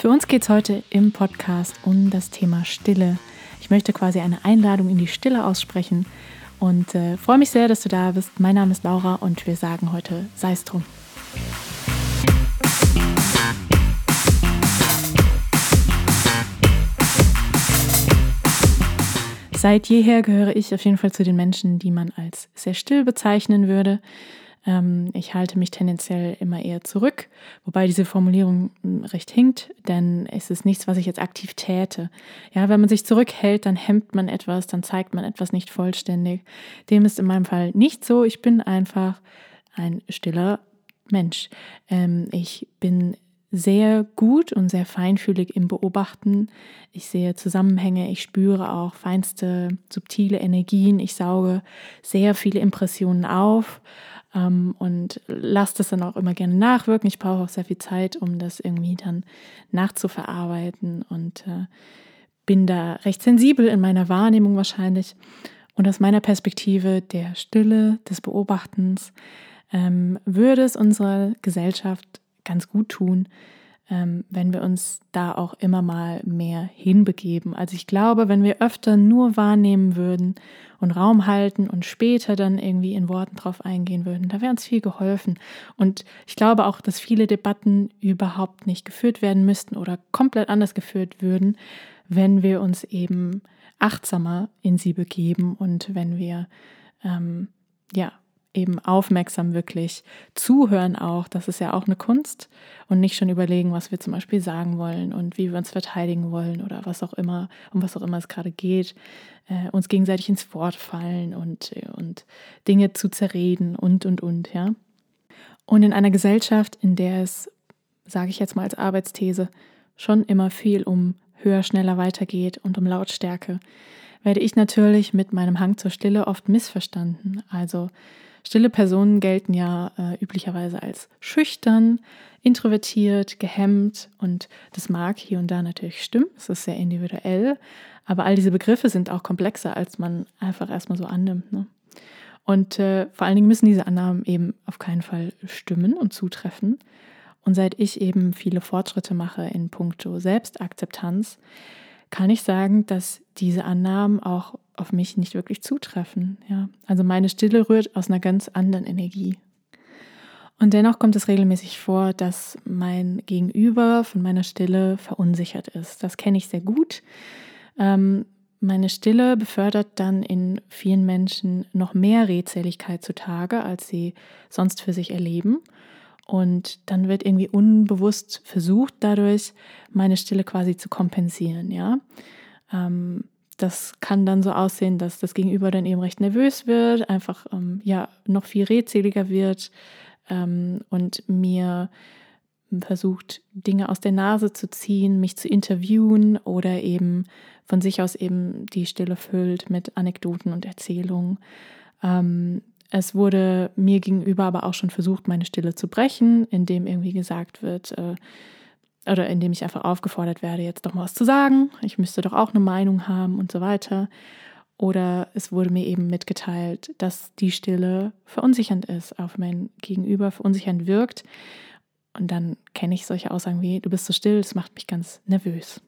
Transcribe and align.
Für 0.00 0.10
uns 0.10 0.28
geht 0.28 0.42
es 0.42 0.48
heute 0.48 0.84
im 0.90 1.10
Podcast 1.10 1.74
um 1.82 2.08
das 2.08 2.30
Thema 2.30 2.64
Stille. 2.64 3.18
Ich 3.60 3.68
möchte 3.68 3.92
quasi 3.92 4.20
eine 4.20 4.44
Einladung 4.44 4.88
in 4.90 4.96
die 4.96 5.08
Stille 5.08 5.44
aussprechen 5.44 6.06
und 6.60 6.94
äh, 6.94 7.16
freue 7.16 7.38
mich 7.38 7.50
sehr, 7.50 7.66
dass 7.66 7.80
du 7.80 7.88
da 7.88 8.12
bist. 8.12 8.30
Mein 8.38 8.54
Name 8.54 8.70
ist 8.70 8.84
Laura 8.84 9.16
und 9.16 9.44
wir 9.44 9.56
sagen 9.56 9.90
heute, 9.92 10.26
sei 10.36 10.52
es 10.52 10.62
drum. 10.62 10.84
Seit 19.52 19.88
jeher 19.88 20.22
gehöre 20.22 20.54
ich 20.54 20.72
auf 20.72 20.84
jeden 20.84 20.98
Fall 20.98 21.10
zu 21.10 21.24
den 21.24 21.34
Menschen, 21.34 21.80
die 21.80 21.90
man 21.90 22.12
als 22.14 22.48
sehr 22.54 22.74
still 22.74 23.04
bezeichnen 23.04 23.66
würde. 23.66 23.98
Ähm, 24.66 25.10
ich 25.14 25.34
halte 25.34 25.58
mich 25.58 25.70
tendenziell 25.70 26.36
immer 26.40 26.62
eher 26.62 26.82
zurück, 26.82 27.28
wobei 27.64 27.86
diese 27.86 28.04
Formulierung 28.04 28.70
hm, 28.82 29.04
recht 29.04 29.30
hinkt, 29.30 29.74
denn 29.86 30.26
es 30.26 30.50
ist 30.50 30.64
nichts, 30.64 30.86
was 30.88 30.98
ich 30.98 31.06
jetzt 31.06 31.20
aktiv 31.20 31.54
täte. 31.54 32.10
Ja, 32.52 32.68
wenn 32.68 32.80
man 32.80 32.88
sich 32.88 33.06
zurückhält, 33.06 33.66
dann 33.66 33.76
hemmt 33.76 34.14
man 34.14 34.28
etwas, 34.28 34.66
dann 34.66 34.82
zeigt 34.82 35.14
man 35.14 35.24
etwas 35.24 35.52
nicht 35.52 35.70
vollständig. 35.70 36.42
Dem 36.90 37.04
ist 37.04 37.18
in 37.18 37.26
meinem 37.26 37.44
Fall 37.44 37.70
nicht 37.74 38.04
so. 38.04 38.24
Ich 38.24 38.42
bin 38.42 38.60
einfach 38.60 39.20
ein 39.74 40.02
stiller 40.08 40.60
Mensch. 41.10 41.48
Ähm, 41.88 42.28
ich 42.32 42.68
bin 42.80 43.16
sehr 43.50 44.04
gut 44.16 44.52
und 44.52 44.68
sehr 44.68 44.84
feinfühlig 44.84 45.56
im 45.56 45.68
Beobachten. 45.68 46.48
Ich 46.92 47.06
sehe 47.06 47.34
Zusammenhänge, 47.34 48.10
ich 48.10 48.20
spüre 48.20 48.72
auch 48.72 48.94
feinste, 48.94 49.68
subtile 49.90 50.38
Energien, 50.38 50.98
ich 50.98 51.14
sauge 51.14 51.62
sehr 52.02 52.34
viele 52.34 52.60
Impressionen 52.60 53.24
auf 53.24 53.80
ähm, 54.34 54.74
und 54.78 55.20
lasse 55.26 55.74
das 55.78 55.88
dann 55.90 56.02
auch 56.02 56.16
immer 56.16 56.34
gerne 56.34 56.54
nachwirken. 56.54 57.08
Ich 57.08 57.18
brauche 57.18 57.44
auch 57.44 57.48
sehr 57.48 57.64
viel 57.64 57.78
Zeit, 57.78 58.16
um 58.16 58.38
das 58.38 58.60
irgendwie 58.60 58.96
dann 58.96 59.24
nachzuverarbeiten 59.70 61.02
und 61.02 61.46
äh, 61.46 61.66
bin 62.46 62.66
da 62.66 62.94
recht 63.04 63.22
sensibel 63.22 63.66
in 63.66 63.80
meiner 63.80 64.08
Wahrnehmung 64.08 64.56
wahrscheinlich. 64.56 65.16
Und 65.74 65.86
aus 65.86 66.00
meiner 66.00 66.20
Perspektive 66.20 67.02
der 67.02 67.34
Stille, 67.34 67.98
des 68.08 68.20
Beobachtens, 68.20 69.12
ähm, 69.72 70.18
würde 70.24 70.62
es 70.62 70.74
unserer 70.74 71.32
Gesellschaft 71.42 72.20
ganz 72.44 72.68
gut 72.68 72.88
tun, 72.88 73.28
wenn 73.88 74.52
wir 74.52 74.62
uns 74.62 75.00
da 75.12 75.32
auch 75.32 75.54
immer 75.54 75.80
mal 75.80 76.20
mehr 76.24 76.68
hinbegeben. 76.74 77.54
Also 77.54 77.74
ich 77.74 77.86
glaube, 77.86 78.28
wenn 78.28 78.42
wir 78.42 78.60
öfter 78.60 78.98
nur 78.98 79.36
wahrnehmen 79.38 79.96
würden 79.96 80.34
und 80.78 80.90
Raum 80.90 81.26
halten 81.26 81.70
und 81.70 81.86
später 81.86 82.36
dann 82.36 82.58
irgendwie 82.58 82.94
in 82.94 83.08
Worten 83.08 83.36
drauf 83.36 83.64
eingehen 83.64 84.04
würden, 84.04 84.28
da 84.28 84.42
wäre 84.42 84.50
uns 84.50 84.66
viel 84.66 84.82
geholfen. 84.82 85.38
Und 85.76 86.04
ich 86.26 86.36
glaube 86.36 86.66
auch, 86.66 86.82
dass 86.82 87.00
viele 87.00 87.26
Debatten 87.26 87.88
überhaupt 88.00 88.66
nicht 88.66 88.84
geführt 88.84 89.22
werden 89.22 89.46
müssten 89.46 89.76
oder 89.76 89.98
komplett 90.12 90.50
anders 90.50 90.74
geführt 90.74 91.22
würden, 91.22 91.56
wenn 92.08 92.42
wir 92.42 92.60
uns 92.60 92.84
eben 92.84 93.40
achtsamer 93.78 94.50
in 94.60 94.76
sie 94.76 94.92
begeben 94.92 95.54
und 95.54 95.94
wenn 95.94 96.18
wir 96.18 96.46
ähm, 97.02 97.48
ja 97.94 98.12
eben 98.58 98.78
aufmerksam 98.80 99.54
wirklich 99.54 100.04
zuhören 100.34 100.96
auch. 100.96 101.28
Das 101.28 101.48
ist 101.48 101.60
ja 101.60 101.72
auch 101.72 101.86
eine 101.86 101.96
Kunst 101.96 102.48
und 102.88 103.00
nicht 103.00 103.16
schon 103.16 103.28
überlegen, 103.28 103.72
was 103.72 103.90
wir 103.90 104.00
zum 104.00 104.12
Beispiel 104.12 104.40
sagen 104.40 104.78
wollen 104.78 105.12
und 105.12 105.38
wie 105.38 105.50
wir 105.50 105.58
uns 105.58 105.70
verteidigen 105.70 106.30
wollen 106.30 106.62
oder 106.62 106.82
was 106.84 107.02
auch 107.02 107.12
immer, 107.14 107.48
um 107.72 107.82
was 107.82 107.96
auch 107.96 108.02
immer 108.02 108.18
es 108.18 108.28
gerade 108.28 108.50
geht, 108.50 108.94
äh, 109.48 109.70
uns 109.70 109.88
gegenseitig 109.88 110.28
ins 110.28 110.52
Wort 110.54 110.74
fallen 110.74 111.34
und, 111.34 111.74
und 111.96 112.24
Dinge 112.66 112.92
zu 112.92 113.08
zerreden 113.08 113.76
und, 113.76 114.06
und, 114.06 114.20
und, 114.20 114.52
ja. 114.52 114.70
Und 115.66 115.82
in 115.82 115.92
einer 115.92 116.10
Gesellschaft, 116.10 116.78
in 116.80 116.96
der 116.96 117.22
es, 117.22 117.50
sage 118.06 118.30
ich 118.30 118.38
jetzt 118.38 118.56
mal 118.56 118.62
als 118.62 118.74
Arbeitsthese, 118.74 119.48
schon 119.96 120.22
immer 120.22 120.50
viel 120.50 120.82
um 120.82 121.14
höher, 121.34 121.62
schneller 121.62 121.96
weitergeht 121.96 122.58
und 122.58 122.78
um 122.78 122.86
Lautstärke, 122.86 123.60
werde 124.22 124.40
ich 124.40 124.56
natürlich 124.56 125.14
mit 125.14 125.32
meinem 125.32 125.60
Hang 125.60 125.76
zur 125.76 125.90
Stille 125.90 126.26
oft 126.26 126.48
missverstanden. 126.48 127.42
Also 127.50 127.88
Stille 128.44 128.70
Personen 128.70 129.20
gelten 129.20 129.54
ja 129.54 129.92
äh, 129.98 130.22
üblicherweise 130.22 130.82
als 130.82 131.08
schüchtern, 131.20 132.00
introvertiert, 132.42 133.40
gehemmt 133.40 134.08
und 134.18 134.48
das 134.72 134.88
mag 134.88 135.18
hier 135.18 135.38
und 135.38 135.50
da 135.50 135.62
natürlich 135.62 136.02
stimmen. 136.02 136.26
Es 136.36 136.48
ist 136.48 136.64
sehr 136.64 136.76
individuell, 136.76 137.58
aber 138.04 138.24
all 138.24 138.36
diese 138.36 138.50
Begriffe 138.50 138.88
sind 138.88 139.10
auch 139.10 139.22
komplexer, 139.22 139.76
als 139.76 139.98
man 139.98 140.26
einfach 140.40 140.70
erstmal 140.70 140.98
so 140.98 141.04
annimmt. 141.04 141.52
Ne? 141.52 141.66
Und 142.44 142.78
äh, 142.78 143.08
vor 143.12 143.26
allen 143.26 143.36
Dingen 143.36 143.48
müssen 143.48 143.66
diese 143.66 143.86
Annahmen 143.86 144.24
eben 144.24 144.54
auf 144.64 144.78
keinen 144.78 145.02
Fall 145.02 145.34
stimmen 145.46 145.92
und 145.92 146.14
zutreffen. 146.14 146.78
Und 147.44 147.54
seit 147.54 147.78
ich 147.78 148.00
eben 148.00 148.32
viele 148.32 148.60
Fortschritte 148.60 149.14
mache 149.14 149.42
in 149.42 149.68
puncto 149.68 150.18
Selbstakzeptanz, 150.18 151.38
kann 152.10 152.30
ich 152.30 152.42
sagen, 152.42 152.86
dass 152.86 153.20
diese 153.36 153.64
Annahmen 153.64 154.20
auch 154.20 154.54
auf 154.78 154.92
mich 154.92 155.16
nicht 155.16 155.34
wirklich 155.34 155.62
zutreffen. 155.62 156.38
Ja? 156.48 156.68
Also 156.86 157.04
meine 157.04 157.28
Stille 157.28 157.68
rührt 157.68 157.94
aus 157.96 158.08
einer 158.08 158.20
ganz 158.20 158.48
anderen 158.48 158.84
Energie. 158.84 159.36
Und 160.60 160.74
dennoch 160.74 160.98
kommt 160.98 161.14
es 161.14 161.28
regelmäßig 161.28 161.78
vor, 161.78 162.12
dass 162.12 162.58
mein 162.64 163.22
Gegenüber 163.26 164.02
von 164.02 164.22
meiner 164.22 164.42
Stille 164.42 164.98
verunsichert 164.98 165.68
ist. 165.68 166.02
Das 166.02 166.16
kenne 166.16 166.38
ich 166.38 166.48
sehr 166.48 166.60
gut. 166.60 167.02
Ähm, 167.78 168.26
meine 168.60 168.88
Stille 168.88 169.36
befördert 169.36 169.86
dann 169.94 170.24
in 170.24 170.60
vielen 170.68 171.06
Menschen 171.06 171.66
noch 171.72 171.94
mehr 171.94 172.26
Redseligkeit 172.26 173.04
zutage, 173.04 173.62
als 173.62 173.86
sie 173.86 174.14
sonst 174.50 174.82
für 174.82 174.92
sich 174.92 175.12
erleben. 175.12 175.60
Und 176.26 176.90
dann 176.90 177.08
wird 177.08 177.24
irgendwie 177.24 177.48
unbewusst 177.48 178.42
versucht, 178.44 178.94
dadurch 179.00 179.54
meine 179.90 180.16
Stille 180.16 180.42
quasi 180.42 180.76
zu 180.76 180.88
kompensieren. 180.88 181.70
Ja, 181.70 182.00
ähm, 182.72 183.24
das 183.58 183.92
kann 184.00 184.24
dann 184.24 184.42
so 184.42 184.52
aussehen, 184.52 184.98
dass 184.98 185.18
das 185.18 185.34
Gegenüber 185.34 185.70
dann 185.70 185.84
eben 185.84 186.00
recht 186.00 186.20
nervös 186.20 186.66
wird, 186.66 187.10
einfach 187.10 187.46
ähm, 187.52 187.80
ja 187.84 188.08
noch 188.26 188.44
viel 188.44 188.64
redseliger 188.64 189.28
wird 189.28 189.70
ähm, 190.30 190.80
und 190.88 191.22
mir 191.28 191.90
versucht, 192.80 193.42
Dinge 193.52 193.88
aus 193.88 194.00
der 194.00 194.12
Nase 194.12 194.52
zu 194.52 194.70
ziehen, 194.70 195.20
mich 195.20 195.36
zu 195.36 195.48
interviewen 195.48 196.36
oder 196.38 196.82
eben 196.82 197.24
von 197.64 197.80
sich 197.80 198.00
aus 198.00 198.14
eben 198.14 198.66
die 198.66 198.86
Stille 198.86 199.16
füllt 199.16 199.70
mit 199.70 199.96
Anekdoten 199.96 200.52
und 200.52 200.64
Erzählungen. 200.64 201.38
Ähm, 202.02 202.62
es 202.90 203.14
wurde 203.14 203.70
mir 203.76 204.00
gegenüber 204.00 204.44
aber 204.44 204.64
auch 204.64 204.74
schon 204.74 204.90
versucht, 204.90 205.28
meine 205.28 205.44
Stille 205.44 205.74
zu 205.74 205.88
brechen, 205.88 206.46
indem 206.46 206.86
irgendwie 206.86 207.12
gesagt 207.12 207.62
wird, 207.62 207.96
äh, 207.98 208.14
oder 209.08 209.28
indem 209.28 209.52
ich 209.52 209.62
einfach 209.62 209.84
aufgefordert 209.84 210.42
werde, 210.42 210.62
jetzt 210.62 210.86
doch 210.86 210.94
mal 210.94 211.04
was 211.04 211.14
zu 211.14 211.24
sagen. 211.24 211.70
Ich 211.82 211.98
müsste 211.98 212.20
doch 212.20 212.32
auch 212.32 212.50
eine 212.50 212.60
Meinung 212.60 213.08
haben 213.08 213.38
und 213.38 213.50
so 213.52 213.60
weiter. 213.60 214.08
Oder 214.76 215.28
es 215.34 215.50
wurde 215.50 215.70
mir 215.70 215.84
eben 215.86 216.06
mitgeteilt, 216.06 216.94
dass 216.98 217.34
die 217.36 217.50
Stille 217.50 218.12
verunsichernd 218.24 218.84
ist, 218.84 219.18
auf 219.18 219.36
mein 219.36 219.70
Gegenüber 219.82 220.30
verunsichernd 220.30 220.86
wirkt. 220.86 221.24
Und 222.16 222.30
dann 222.30 222.56
kenne 222.74 222.94
ich 222.94 223.06
solche 223.06 223.30
Aussagen 223.30 223.60
wie, 223.60 223.80
du 223.80 223.90
bist 223.90 224.06
so 224.06 224.12
still, 224.12 224.38
das 224.38 224.54
macht 224.54 224.74
mich 224.74 224.86
ganz 224.86 225.20
nervös. 225.26 225.80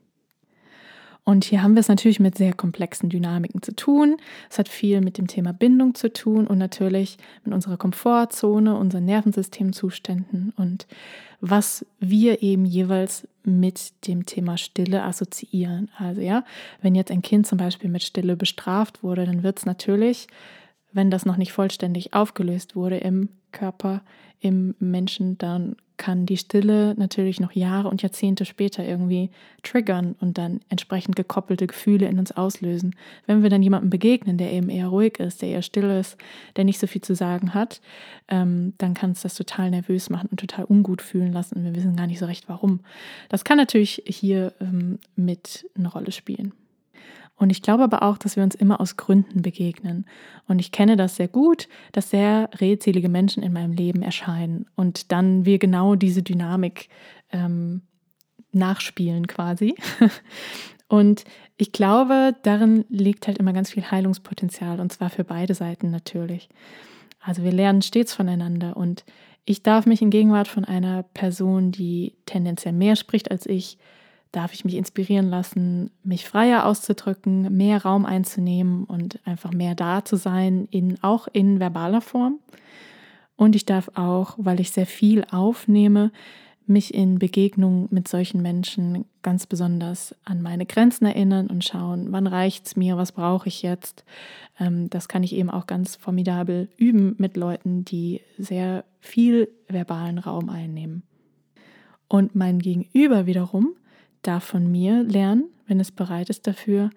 Und 1.25 1.45
hier 1.45 1.63
haben 1.63 1.75
wir 1.75 1.81
es 1.81 1.89
natürlich 1.89 2.21
mit 2.21 2.37
sehr 2.37 2.53
komplexen 2.53 3.09
Dynamiken 3.09 3.63
zu 3.63 3.75
tun. 3.75 4.17
Es 4.51 4.59
hat 4.59 4.69
viel 4.69 5.01
mit 5.01 5.19
dem 5.19 5.27
Thema 5.27 5.53
Bindung 5.53 5.95
zu 5.95 6.13
tun 6.13 6.47
und 6.47 6.59
natürlich 6.59 7.19
mit 7.45 7.55
unserer 7.55 7.77
Komfortzone, 7.77 8.77
unseren 8.77 9.05
Nervensystemzuständen 9.05 10.53
und 10.57 10.87
was 11.41 11.87
wir 11.99 12.43
eben 12.43 12.65
jeweils 12.65 13.27
mit 13.45 14.07
dem 14.07 14.27
Thema 14.27 14.59
Stille 14.59 15.03
assoziieren. 15.03 15.91
Also 15.97 16.21
ja, 16.21 16.45
wenn 16.83 16.95
jetzt 16.95 17.11
ein 17.11 17.23
Kind 17.23 17.47
zum 17.47 17.59
Beispiel 17.59 17.91
mit 17.91 18.03
Stille 18.03 18.37
bestraft 18.37 19.03
wurde, 19.03 19.25
dann 19.25 19.43
wird 19.43 19.59
es 19.59 19.67
natürlich, 19.67 20.27
wenn 20.93 21.11
das 21.11 21.25
noch 21.25 21.37
nicht 21.37 21.53
vollständig 21.53 22.13
aufgelöst 22.13 22.77
wurde 22.77 22.99
im 22.99 23.31
Körper, 23.53 24.03
im 24.41 24.75
Menschen, 24.79 25.39
dann 25.39 25.77
kann 26.01 26.25
die 26.25 26.39
Stille 26.39 26.95
natürlich 26.97 27.41
noch 27.41 27.53
Jahre 27.53 27.89
und 27.89 28.01
Jahrzehnte 28.01 28.47
später 28.47 28.83
irgendwie 28.83 29.29
triggern 29.63 30.17
und 30.19 30.39
dann 30.39 30.61
entsprechend 30.71 31.15
gekoppelte 31.15 31.67
Gefühle 31.67 32.09
in 32.09 32.19
uns 32.19 32.33
auslösen. 32.33 32.97
Wenn 33.27 33.43
wir 33.43 33.51
dann 33.51 33.63
jemandem 33.63 33.91
begegnen, 33.91 34.39
der 34.39 34.51
eben 34.51 34.71
eher 34.71 34.89
ruhig 34.89 35.21
ist, 35.21 35.43
der 35.43 35.51
eher 35.51 35.61
still 35.61 35.91
ist, 35.91 36.17
der 36.57 36.65
nicht 36.65 36.81
so 36.81 36.87
viel 36.87 37.03
zu 37.03 37.15
sagen 37.15 37.53
hat, 37.53 37.83
ähm, 38.29 38.73
dann 38.79 38.95
kann 38.95 39.11
es 39.11 39.21
das 39.21 39.35
total 39.35 39.71
nervös 39.71 40.09
machen 40.09 40.29
und 40.31 40.41
total 40.41 40.65
ungut 40.65 41.03
fühlen 41.03 41.35
lassen 41.35 41.57
und 41.57 41.65
wir 41.65 41.75
wissen 41.75 41.97
gar 41.97 42.07
nicht 42.07 42.19
so 42.19 42.25
recht 42.25 42.49
warum. 42.49 42.81
Das 43.29 43.45
kann 43.45 43.59
natürlich 43.59 44.03
hier 44.07 44.55
ähm, 44.59 45.01
mit 45.17 45.67
eine 45.77 45.89
Rolle 45.89 46.13
spielen. 46.13 46.55
Und 47.41 47.49
ich 47.49 47.63
glaube 47.63 47.85
aber 47.85 48.03
auch, 48.03 48.19
dass 48.19 48.37
wir 48.37 48.43
uns 48.43 48.55
immer 48.55 48.83
aus 48.83 48.99
Gründen 48.99 49.41
begegnen. 49.41 50.05
Und 50.47 50.59
ich 50.59 50.73
kenne 50.73 50.99
das 50.99 51.17
sehr 51.17 51.27
gut, 51.27 51.69
dass 51.93 52.11
sehr 52.11 52.51
redselige 52.61 53.09
Menschen 53.09 53.43
in 53.43 53.55
meinem 53.55 53.73
Leben 53.73 54.03
erscheinen 54.03 54.67
und 54.77 55.11
dann 55.11 55.47
wir 55.47 55.59
genau 55.59 55.95
diese 55.95 56.23
Dynamik 56.23 56.91
ähm, 57.33 57.81
nachspielen 58.53 59.27
quasi. 59.27 59.75
Und 60.89 61.23
ich 61.57 61.71
glaube, 61.71 62.35
darin 62.43 62.85
liegt 62.89 63.29
halt 63.29 63.39
immer 63.39 63.53
ganz 63.53 63.71
viel 63.71 63.89
Heilungspotenzial 63.89 64.81
und 64.81 64.93
zwar 64.93 65.09
für 65.09 65.23
beide 65.23 65.55
Seiten 65.55 65.93
natürlich. 65.93 66.49
Also 67.21 67.45
wir 67.45 67.53
lernen 67.53 67.81
stets 67.81 68.13
voneinander 68.13 68.77
und 68.77 69.05
ich 69.45 69.63
darf 69.63 69.87
mich 69.87 70.03
in 70.03 70.11
Gegenwart 70.11 70.49
von 70.49 70.65
einer 70.65 71.05
Person, 71.05 71.71
die 71.71 72.17
tendenziell 72.27 72.73
mehr 72.73 72.97
spricht 72.97 73.31
als 73.31 73.47
ich, 73.47 73.79
darf 74.33 74.53
ich 74.53 74.65
mich 74.65 74.77
inspirieren 74.77 75.29
lassen, 75.29 75.91
mich 76.05 76.27
freier 76.27 76.67
auszudrücken, 76.67 77.57
mehr 77.57 77.83
Raum 77.83 78.07
einzunehmen 78.07 78.85
und 78.85 79.19
einfach 79.25 79.53
mehr 79.53 79.75
da 79.75 80.05
zu 80.05 80.17
sein, 80.17 80.69
in, 80.71 81.03
auch 81.03 81.29
in 81.33 81.59
verbaler 81.59 82.01
Form. 82.01 82.39
Und 83.37 83.57
ich 83.57 83.67
darf 83.67 83.91
auch, 83.95 84.35
weil 84.39 84.61
ich 84.61 84.71
sehr 84.71 84.87
viel 84.87 85.25
aufnehme, 85.31 86.13
mich 86.67 86.95
in 86.95 87.19
Begegnungen 87.19 87.89
mit 87.91 88.07
solchen 88.07 88.41
Menschen 88.41 89.05
ganz 89.23 89.47
besonders 89.47 90.15
an 90.25 90.41
meine 90.41 90.67
Grenzen 90.67 91.05
erinnern 91.05 91.49
und 91.49 91.65
schauen, 91.65 92.13
wann 92.13 92.29
reicht 92.29 92.67
es 92.67 92.77
mir, 92.77 92.97
was 92.97 93.13
brauche 93.13 93.49
ich 93.49 93.63
jetzt. 93.63 94.05
Ähm, 94.59 94.89
das 94.89 95.09
kann 95.09 95.25
ich 95.25 95.35
eben 95.35 95.51
auch 95.51 95.67
ganz 95.67 95.97
formidabel 95.97 96.69
üben 96.77 97.17
mit 97.19 97.37
Leuten, 97.37 97.85
die 97.85 98.21
sehr 98.39 98.85
viel 99.01 99.49
verbalen 99.67 100.19
Raum 100.19 100.49
einnehmen. 100.49 101.03
Und 102.09 102.35
mein 102.35 102.61
Gegenüber 102.61 103.27
wiederum 103.27 103.75
darf 104.23 104.45
von 104.45 104.71
mir 104.71 105.03
lernen, 105.03 105.45
wenn 105.67 105.81
es 105.81 105.93
bereit 105.93 106.31
ist 106.31 106.47
dafür, 106.47 106.91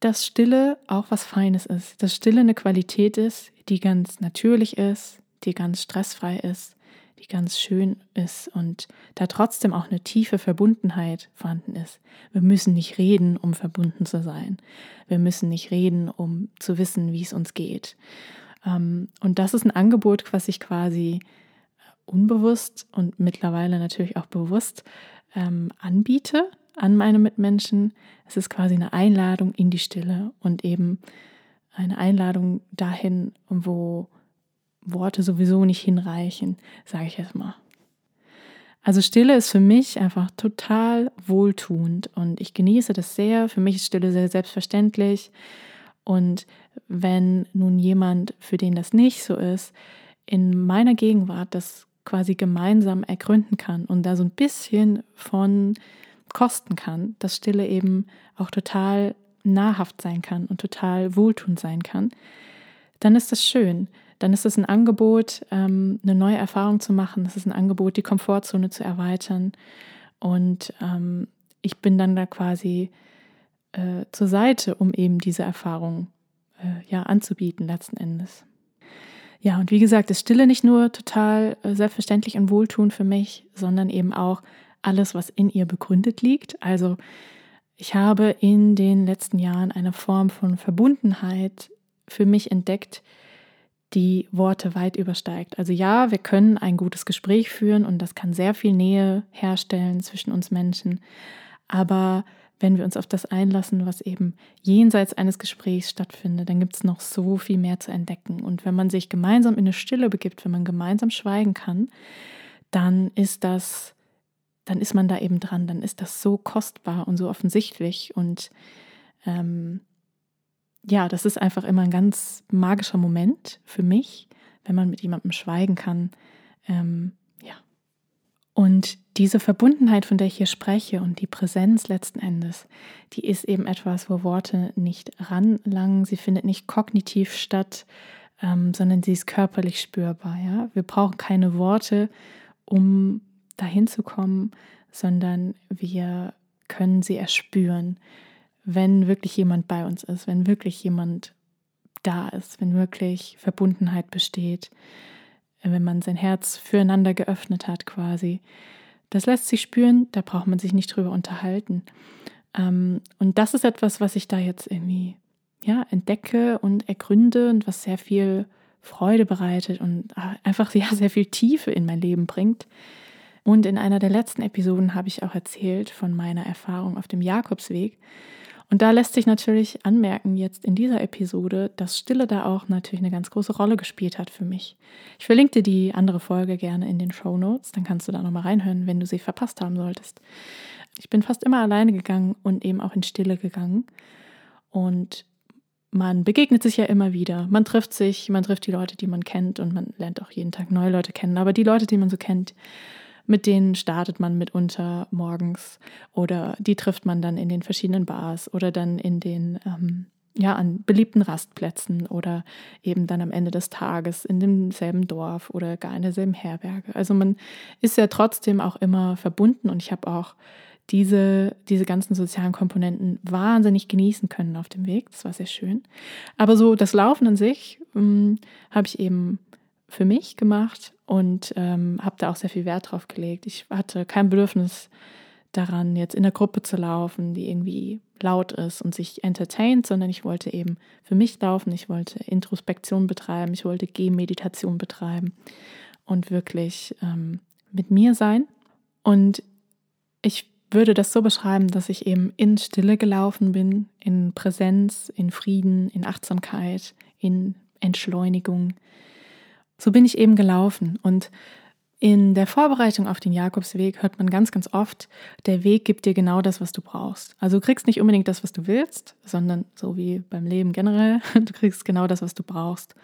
dass 0.00 0.26
Stille 0.26 0.78
auch 0.86 1.10
was 1.10 1.24
Feines 1.24 1.66
ist, 1.66 2.02
dass 2.02 2.14
Stille 2.14 2.40
eine 2.40 2.54
Qualität 2.54 3.18
ist, 3.18 3.52
die 3.68 3.80
ganz 3.80 4.20
natürlich 4.20 4.78
ist, 4.78 5.20
die 5.44 5.54
ganz 5.54 5.82
stressfrei 5.82 6.38
ist, 6.38 6.76
die 7.18 7.26
ganz 7.26 7.58
schön 7.58 8.02
ist 8.14 8.48
und 8.48 8.88
da 9.14 9.26
trotzdem 9.26 9.74
auch 9.74 9.90
eine 9.90 10.00
tiefe 10.00 10.38
Verbundenheit 10.38 11.28
vorhanden 11.34 11.76
ist. 11.76 12.00
Wir 12.32 12.40
müssen 12.40 12.72
nicht 12.72 12.96
reden, 12.96 13.36
um 13.36 13.52
verbunden 13.52 14.06
zu 14.06 14.22
sein. 14.22 14.56
Wir 15.06 15.18
müssen 15.18 15.50
nicht 15.50 15.70
reden, 15.70 16.08
um 16.08 16.48
zu 16.58 16.78
wissen, 16.78 17.12
wie 17.12 17.22
es 17.22 17.34
uns 17.34 17.52
geht. 17.52 17.96
Ähm, 18.64 19.08
und 19.20 19.38
das 19.38 19.52
ist 19.52 19.64
ein 19.64 19.70
Angebot, 19.70 20.32
was 20.32 20.48
ich 20.48 20.60
quasi 20.60 21.20
unbewusst 22.06 22.86
und 22.92 23.20
mittlerweile 23.20 23.78
natürlich 23.78 24.16
auch 24.16 24.26
bewusst 24.26 24.82
ähm, 25.34 25.70
anbiete 25.78 26.50
an 26.76 26.96
meine 26.96 27.18
Mitmenschen. 27.18 27.92
Es 28.26 28.36
ist 28.36 28.50
quasi 28.50 28.74
eine 28.74 28.92
Einladung 28.92 29.52
in 29.54 29.70
die 29.70 29.78
Stille 29.78 30.32
und 30.40 30.64
eben 30.64 30.98
eine 31.74 31.98
Einladung 31.98 32.60
dahin, 32.72 33.32
wo 33.48 34.08
Worte 34.82 35.22
sowieso 35.22 35.64
nicht 35.64 35.80
hinreichen, 35.80 36.56
sage 36.84 37.06
ich 37.06 37.18
jetzt 37.18 37.34
mal. 37.34 37.54
Also 38.82 39.02
Stille 39.02 39.36
ist 39.36 39.50
für 39.50 39.60
mich 39.60 40.00
einfach 40.00 40.30
total 40.36 41.12
wohltuend 41.26 42.10
und 42.14 42.40
ich 42.40 42.54
genieße 42.54 42.94
das 42.94 43.14
sehr. 43.14 43.48
Für 43.48 43.60
mich 43.60 43.76
ist 43.76 43.86
Stille 43.86 44.10
sehr 44.10 44.28
selbstverständlich. 44.28 45.30
Und 46.02 46.46
wenn 46.88 47.46
nun 47.52 47.78
jemand, 47.78 48.34
für 48.38 48.56
den 48.56 48.74
das 48.74 48.94
nicht 48.94 49.22
so 49.22 49.36
ist, 49.36 49.74
in 50.24 50.66
meiner 50.66 50.94
Gegenwart 50.94 51.54
das 51.54 51.86
quasi 52.10 52.34
gemeinsam 52.34 53.02
ergründen 53.02 53.56
kann 53.56 53.84
und 53.86 54.02
da 54.02 54.16
so 54.16 54.24
ein 54.24 54.30
bisschen 54.30 55.02
von 55.14 55.74
kosten 56.32 56.76
kann, 56.76 57.16
dass 57.18 57.36
Stille 57.36 57.66
eben 57.66 58.06
auch 58.36 58.50
total 58.50 59.14
nahrhaft 59.42 60.02
sein 60.02 60.22
kann 60.22 60.46
und 60.46 60.60
total 60.60 61.16
wohltuend 61.16 61.58
sein 61.58 61.82
kann, 61.82 62.10
dann 63.00 63.16
ist 63.16 63.32
das 63.32 63.44
schön 63.44 63.88
dann 64.20 64.34
ist 64.34 64.44
es 64.44 64.58
ein 64.58 64.66
Angebot, 64.66 65.44
ähm, 65.50 65.98
eine 66.02 66.14
neue 66.14 66.36
Erfahrung 66.36 66.78
zu 66.78 66.92
machen. 66.92 67.24
Es 67.26 67.36
ist 67.36 67.46
ein 67.46 67.52
Angebot, 67.52 67.96
die 67.96 68.02
Komfortzone 68.02 68.68
zu 68.68 68.84
erweitern. 68.84 69.52
Und 70.20 70.74
ähm, 70.80 71.26
ich 71.62 71.78
bin 71.78 71.96
dann 71.96 72.14
da 72.14 72.26
quasi 72.26 72.90
äh, 73.72 74.04
zur 74.12 74.28
Seite, 74.28 74.74
um 74.74 74.92
eben 74.92 75.18
diese 75.18 75.42
Erfahrung 75.42 76.08
äh, 76.62 76.86
ja 76.86 77.04
anzubieten 77.04 77.66
letzten 77.66 77.96
Endes. 77.96 78.44
Ja, 79.40 79.58
und 79.58 79.70
wie 79.70 79.78
gesagt, 79.78 80.10
ist 80.10 80.20
Stille 80.20 80.46
nicht 80.46 80.64
nur 80.64 80.92
total 80.92 81.56
äh, 81.62 81.74
selbstverständlich 81.74 82.36
und 82.36 82.50
wohltuend 82.50 82.92
für 82.92 83.04
mich, 83.04 83.46
sondern 83.54 83.88
eben 83.88 84.12
auch 84.12 84.42
alles, 84.82 85.14
was 85.14 85.30
in 85.30 85.48
ihr 85.48 85.66
begründet 85.66 86.22
liegt. 86.22 86.62
Also 86.62 86.96
ich 87.76 87.94
habe 87.94 88.36
in 88.40 88.76
den 88.76 89.06
letzten 89.06 89.38
Jahren 89.38 89.72
eine 89.72 89.92
Form 89.92 90.28
von 90.28 90.58
Verbundenheit 90.58 91.70
für 92.06 92.26
mich 92.26 92.50
entdeckt, 92.50 93.02
die 93.94 94.28
Worte 94.30 94.74
weit 94.74 94.96
übersteigt. 94.96 95.58
Also 95.58 95.72
ja, 95.72 96.10
wir 96.10 96.18
können 96.18 96.58
ein 96.58 96.76
gutes 96.76 97.06
Gespräch 97.06 97.48
führen 97.50 97.86
und 97.86 97.98
das 97.98 98.14
kann 98.14 98.34
sehr 98.34 98.54
viel 98.54 98.72
Nähe 98.72 99.24
herstellen 99.30 100.00
zwischen 100.00 100.32
uns 100.32 100.50
Menschen. 100.50 101.00
Aber 101.66 102.24
wenn 102.60 102.76
wir 102.76 102.84
uns 102.84 102.96
auf 102.96 103.06
das 103.06 103.24
einlassen, 103.24 103.86
was 103.86 104.02
eben 104.02 104.34
jenseits 104.62 105.14
eines 105.14 105.38
Gesprächs 105.38 105.90
stattfindet, 105.90 106.48
dann 106.48 106.60
gibt 106.60 106.76
es 106.76 106.84
noch 106.84 107.00
so 107.00 107.38
viel 107.38 107.58
mehr 107.58 107.80
zu 107.80 107.90
entdecken. 107.90 108.42
Und 108.42 108.66
wenn 108.66 108.74
man 108.74 108.90
sich 108.90 109.08
gemeinsam 109.08 109.54
in 109.54 109.60
eine 109.60 109.72
Stille 109.72 110.10
begibt, 110.10 110.44
wenn 110.44 110.52
man 110.52 110.64
gemeinsam 110.64 111.10
schweigen 111.10 111.54
kann, 111.54 111.88
dann 112.70 113.10
ist 113.14 113.44
das, 113.44 113.94
dann 114.66 114.80
ist 114.80 114.94
man 114.94 115.08
da 115.08 115.18
eben 115.18 115.40
dran, 115.40 115.66
dann 115.66 115.82
ist 115.82 116.02
das 116.02 116.20
so 116.20 116.36
kostbar 116.36 117.08
und 117.08 117.16
so 117.16 117.28
offensichtlich 117.28 118.14
und 118.14 118.50
ähm, 119.26 119.80
ja, 120.88 121.08
das 121.08 121.24
ist 121.24 121.40
einfach 121.40 121.64
immer 121.64 121.82
ein 121.82 121.90
ganz 121.90 122.44
magischer 122.50 122.98
Moment 122.98 123.60
für 123.64 123.82
mich, 123.82 124.28
wenn 124.64 124.74
man 124.74 124.88
mit 124.88 125.00
jemandem 125.02 125.32
schweigen 125.32 125.74
kann. 125.74 126.10
Ähm. 126.68 127.12
Und 128.60 128.98
diese 129.16 129.40
Verbundenheit, 129.40 130.04
von 130.04 130.18
der 130.18 130.26
ich 130.26 130.36
hier 130.36 130.46
spreche 130.46 131.00
und 131.00 131.20
die 131.20 131.26
Präsenz 131.26 131.88
letzten 131.88 132.18
Endes, 132.18 132.66
die 133.12 133.26
ist 133.26 133.44
eben 133.44 133.66
etwas, 133.66 134.10
wo 134.10 134.22
Worte 134.22 134.72
nicht 134.76 135.10
ranlangen, 135.18 136.04
sie 136.04 136.16
findet 136.16 136.44
nicht 136.44 136.66
kognitiv 136.66 137.34
statt, 137.34 137.86
ähm, 138.42 138.74
sondern 138.74 139.02
sie 139.02 139.12
ist 139.12 139.26
körperlich 139.26 139.80
spürbar. 139.80 140.36
Ja? 140.44 140.70
Wir 140.74 140.82
brauchen 140.82 141.16
keine 141.16 141.54
Worte, 141.54 142.10
um 142.66 143.22
dahin 143.56 143.86
zu 143.86 144.02
kommen, 144.02 144.50
sondern 144.92 145.54
wir 145.70 146.34
können 146.68 147.02
sie 147.02 147.16
erspüren 147.16 147.98
wenn 148.64 149.06
wirklich 149.06 149.36
jemand 149.36 149.68
bei 149.68 149.84
uns 149.84 150.02
ist, 150.04 150.26
wenn 150.26 150.46
wirklich 150.46 150.82
jemand 150.82 151.34
da 152.02 152.28
ist, 152.28 152.60
wenn 152.60 152.74
wirklich 152.74 153.36
Verbundenheit 153.38 154.10
besteht, 154.10 154.70
wenn 155.62 155.84
man 155.84 156.02
sein 156.02 156.16
Herz 156.16 156.56
füreinander 156.56 157.14
geöffnet 157.14 157.68
hat 157.68 157.86
quasi. 157.86 158.40
Das 159.10 159.26
lässt 159.26 159.48
sich 159.48 159.60
spüren, 159.60 160.08
da 160.12 160.22
braucht 160.22 160.46
man 160.46 160.58
sich 160.58 160.72
nicht 160.72 160.94
drüber 160.94 161.10
unterhalten. 161.10 161.82
Ähm, 162.56 163.00
und 163.18 163.38
das 163.38 163.54
ist 163.54 163.64
etwas, 163.64 164.00
was 164.00 164.16
ich 164.16 164.28
da 164.28 164.38
jetzt 164.38 164.70
irgendwie 164.70 165.16
ja, 165.64 165.84
entdecke 165.90 166.58
und 166.58 166.88
ergründe 166.88 167.50
und 167.50 167.66
was 167.66 167.82
sehr 167.82 167.98
viel 167.98 168.46
Freude 168.82 169.26
bereitet 169.26 169.80
und 169.80 170.14
einfach 170.42 170.74
ja, 170.74 170.86
sehr 170.92 171.10
viel 171.10 171.26
Tiefe 171.26 171.70
in 171.70 171.86
mein 171.86 172.00
Leben 172.00 172.26
bringt. 172.26 172.66
Und 173.42 173.66
in 173.66 173.78
einer 173.78 173.98
der 173.98 174.10
letzten 174.10 174.42
Episoden 174.42 174.94
habe 174.94 175.08
ich 175.08 175.22
auch 175.22 175.34
erzählt 175.34 175.90
von 175.90 176.14
meiner 176.14 176.44
Erfahrung 176.46 176.96
auf 176.96 177.08
dem 177.08 177.22
Jakobsweg. 177.22 177.98
Und 178.70 178.82
da 178.82 178.92
lässt 178.92 179.14
sich 179.14 179.26
natürlich 179.26 179.84
anmerken, 179.84 180.36
jetzt 180.36 180.64
in 180.64 180.76
dieser 180.76 181.00
Episode, 181.00 181.72
dass 181.76 181.98
Stille 181.98 182.28
da 182.28 182.44
auch 182.44 182.68
natürlich 182.68 183.00
eine 183.00 183.10
ganz 183.10 183.30
große 183.30 183.56
Rolle 183.56 183.76
gespielt 183.76 184.16
hat 184.18 184.30
für 184.30 184.44
mich. 184.44 184.76
Ich 185.18 185.26
verlinke 185.26 185.54
dir 185.54 185.62
die 185.64 185.92
andere 185.92 186.20
Folge 186.20 186.56
gerne 186.56 186.88
in 186.88 186.98
den 186.98 187.10
Show 187.10 187.36
Notes, 187.36 187.72
dann 187.72 187.82
kannst 187.82 188.06
du 188.06 188.12
da 188.12 188.22
nochmal 188.22 188.44
reinhören, 188.44 188.86
wenn 188.86 189.00
du 189.00 189.06
sie 189.06 189.18
verpasst 189.18 189.60
haben 189.60 189.74
solltest. 189.74 190.20
Ich 191.00 191.10
bin 191.10 191.22
fast 191.22 191.42
immer 191.42 191.60
alleine 191.60 191.92
gegangen 191.92 192.36
und 192.44 192.64
eben 192.64 192.80
auch 192.80 192.94
in 192.94 193.02
Stille 193.02 193.36
gegangen. 193.36 193.86
Und 194.70 195.24
man 195.90 196.22
begegnet 196.22 196.62
sich 196.62 196.76
ja 196.76 196.84
immer 196.84 197.12
wieder. 197.12 197.48
Man 197.50 197.64
trifft 197.64 197.92
sich, 197.92 198.28
man 198.28 198.44
trifft 198.44 198.66
die 198.66 198.72
Leute, 198.72 198.96
die 198.96 199.08
man 199.08 199.24
kennt 199.24 199.58
und 199.58 199.72
man 199.72 199.92
lernt 199.96 200.22
auch 200.22 200.30
jeden 200.30 200.52
Tag 200.52 200.70
neue 200.70 200.90
Leute 200.90 201.12
kennen. 201.12 201.38
Aber 201.38 201.52
die 201.52 201.64
Leute, 201.64 201.86
die 201.86 201.96
man 201.96 202.10
so 202.10 202.16
kennt, 202.16 202.54
mit 203.30 203.46
denen 203.46 203.76
startet 203.76 204.18
man 204.18 204.36
mitunter 204.36 205.06
morgens 205.12 205.78
oder 206.12 206.56
die 206.58 206.74
trifft 206.74 207.06
man 207.06 207.22
dann 207.22 207.36
in 207.36 207.48
den 207.48 207.62
verschiedenen 207.62 208.04
Bars 208.04 208.52
oder 208.52 208.72
dann 208.72 208.98
in 208.98 209.20
den 209.20 209.60
ähm, 209.64 210.06
ja, 210.36 210.54
an 210.54 210.82
beliebten 210.82 211.22
Rastplätzen 211.22 212.08
oder 212.08 212.44
eben 212.82 213.06
dann 213.06 213.20
am 213.20 213.30
Ende 213.30 213.52
des 213.52 213.70
Tages 213.70 214.24
in 214.24 214.40
demselben 214.40 215.06
Dorf 215.06 215.50
oder 215.50 215.76
gar 215.76 215.94
in 215.94 216.02
derselben 216.02 216.34
Herberge. 216.34 216.94
Also 216.94 217.14
man 217.14 217.36
ist 217.80 217.96
ja 217.96 218.08
trotzdem 218.08 218.60
auch 218.60 218.74
immer 218.76 219.16
verbunden 219.16 219.70
und 219.70 219.80
ich 219.80 219.92
habe 219.92 220.08
auch 220.08 220.34
diese, 220.90 221.54
diese 221.68 221.84
ganzen 221.84 222.16
sozialen 222.16 222.50
Komponenten 222.50 223.20
wahnsinnig 223.22 223.86
genießen 223.86 224.28
können 224.28 224.56
auf 224.56 224.68
dem 224.68 224.86
Weg. 224.86 225.08
Das 225.12 225.24
war 225.24 225.32
sehr 225.32 225.46
schön. 225.46 225.84
Aber 226.36 226.56
so 226.56 226.74
das 226.74 226.94
Laufen 226.94 227.28
an 227.28 227.36
sich 227.36 227.80
ähm, 227.94 228.38
habe 228.72 228.88
ich 228.88 228.98
eben 228.98 229.38
für 229.90 230.04
mich 230.04 230.36
gemacht 230.36 230.94
und 231.04 231.52
ähm, 231.56 231.98
habe 232.00 232.16
da 232.18 232.30
auch 232.30 232.36
sehr 232.36 232.48
viel 232.48 232.64
Wert 232.64 232.90
drauf 232.90 233.08
gelegt. 233.08 233.46
Ich 233.46 233.66
hatte 233.68 234.06
kein 234.06 234.30
Bedürfnis 234.30 234.88
daran, 235.52 235.96
jetzt 235.96 236.14
in 236.14 236.22
der 236.22 236.32
Gruppe 236.32 236.62
zu 236.62 236.76
laufen, 236.76 237.34
die 237.34 237.50
irgendwie 237.50 238.00
laut 238.22 238.52
ist 238.52 238.82
und 238.82 238.94
sich 238.94 239.24
entertaint, 239.24 239.86
sondern 239.86 240.08
ich 240.08 240.24
wollte 240.24 240.52
eben 240.52 240.76
für 241.02 241.16
mich 241.16 241.40
laufen, 241.40 241.72
ich 241.72 241.88
wollte 241.88 242.22
Introspektion 242.24 243.06
betreiben, 243.06 243.52
ich 243.52 243.64
wollte 243.64 243.86
Gehmeditation 243.86 244.78
betreiben 244.78 245.32
und 246.04 246.30
wirklich 246.30 246.94
ähm, 247.02 247.40
mit 247.72 247.90
mir 247.90 248.14
sein. 248.14 248.46
Und 249.02 249.42
ich 250.22 250.48
würde 250.70 250.94
das 250.94 251.12
so 251.12 251.22
beschreiben, 251.22 251.68
dass 251.68 251.88
ich 251.88 252.06
eben 252.06 252.32
in 252.36 252.56
Stille 252.58 252.96
gelaufen 252.96 253.50
bin, 253.52 253.88
in 253.98 254.32
Präsenz, 254.34 255.10
in 255.16 255.32
Frieden, 255.32 255.88
in 255.88 256.06
Achtsamkeit, 256.06 256.94
in 257.18 257.56
Entschleunigung, 257.80 258.74
so 259.80 259.90
bin 259.90 260.04
ich 260.04 260.18
eben 260.18 260.36
gelaufen. 260.36 260.98
Und 261.02 261.30
In 262.02 262.32
der 262.32 262.46
Vorbereitung 262.46 263.06
auf 263.06 263.20
den 263.20 263.32
Jakobsweg 263.32 264.02
hört 264.02 264.16
man 264.16 264.30
ganz, 264.30 264.50
ganz 264.50 264.70
oft, 264.72 265.06
der 265.44 265.64
Weg 265.64 265.84
gibt 265.84 266.06
dir 266.06 266.14
genau 266.14 266.40
das, 266.40 266.58
was 266.58 266.72
du 266.72 266.80
brauchst. 266.80 267.36
Also 267.38 267.58
du 267.58 267.60
kriegst 267.60 267.86
nicht 267.86 268.00
unbedingt 268.00 268.26
das, 268.26 268.42
was 268.42 268.52
du 268.52 268.66
willst, 268.66 269.16
sondern 269.22 269.66
so 269.74 269.98
wie 269.98 270.20
beim 270.20 270.46
Leben 270.46 270.72
generell, 270.72 271.20
du 271.34 271.52
kriegst 271.52 271.84
genau 271.84 272.06
das, 272.06 272.22
was 272.22 272.32
du 272.34 272.42
brauchst. 272.42 272.94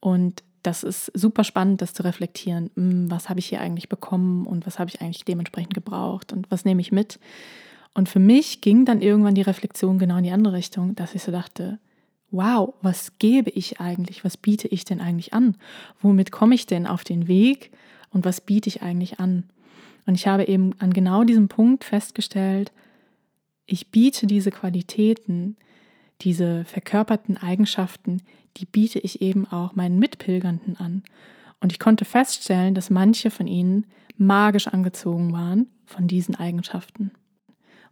Und 0.00 0.42
das 0.62 0.82
ist 0.82 1.10
super 1.14 1.44
spannend, 1.44 1.80
das 1.80 1.94
zu 1.94 2.04
reflektieren. 2.04 2.70
Hm, 2.76 3.10
was 3.10 3.30
habe 3.30 3.40
ich 3.40 3.46
hier 3.46 3.62
eigentlich 3.62 3.88
bekommen 3.88 4.46
und 4.46 4.66
was 4.66 4.78
habe 4.78 4.90
ich 4.90 5.00
eigentlich 5.00 5.24
dementsprechend 5.24 5.72
gebraucht 5.72 6.34
und 6.34 6.50
was 6.50 6.66
nehme 6.66 6.82
ich 6.82 6.92
mit? 6.92 7.18
Und 7.94 8.10
für 8.10 8.18
mich 8.18 8.60
ging 8.60 8.84
dann 8.84 9.00
irgendwann 9.00 9.34
die 9.34 9.42
Reflexion 9.42 9.98
genau 9.98 10.18
in 10.18 10.24
die 10.24 10.30
andere 10.30 10.52
Richtung, 10.52 10.94
dass 10.94 11.14
ich 11.14 11.22
so 11.22 11.32
dachte, 11.32 11.78
wow, 12.30 12.74
was 12.82 13.18
gebe 13.18 13.50
ich 13.50 13.80
eigentlich? 13.80 14.24
Was 14.24 14.36
biete 14.36 14.68
ich 14.68 14.84
denn 14.84 15.00
eigentlich 15.00 15.32
an? 15.32 15.56
Womit 16.00 16.32
komme 16.32 16.54
ich 16.54 16.66
denn 16.66 16.86
auf 16.86 17.04
den 17.04 17.28
Weg 17.28 17.70
und 18.10 18.24
was 18.24 18.40
biete 18.40 18.68
ich 18.68 18.82
eigentlich 18.82 19.20
an? 19.20 19.44
Und 20.06 20.14
ich 20.14 20.26
habe 20.26 20.44
eben 20.44 20.72
an 20.78 20.92
genau 20.92 21.24
diesem 21.24 21.48
Punkt 21.48 21.84
festgestellt, 21.84 22.72
ich 23.66 23.90
biete 23.90 24.26
diese 24.26 24.50
Qualitäten, 24.50 25.56
diese 26.20 26.64
verkörperten 26.64 27.36
Eigenschaften, 27.36 28.22
die 28.56 28.64
biete 28.64 29.00
ich 29.00 29.20
eben 29.20 29.46
auch 29.46 29.74
meinen 29.74 29.98
Mitpilgernden 29.98 30.76
an. 30.76 31.02
Und 31.60 31.72
ich 31.72 31.78
konnte 31.78 32.04
feststellen, 32.04 32.74
dass 32.74 32.90
manche 32.90 33.30
von 33.30 33.46
ihnen 33.46 33.86
magisch 34.16 34.68
angezogen 34.68 35.32
waren 35.32 35.66
von 35.84 36.06
diesen 36.06 36.34
Eigenschaften. 36.36 37.10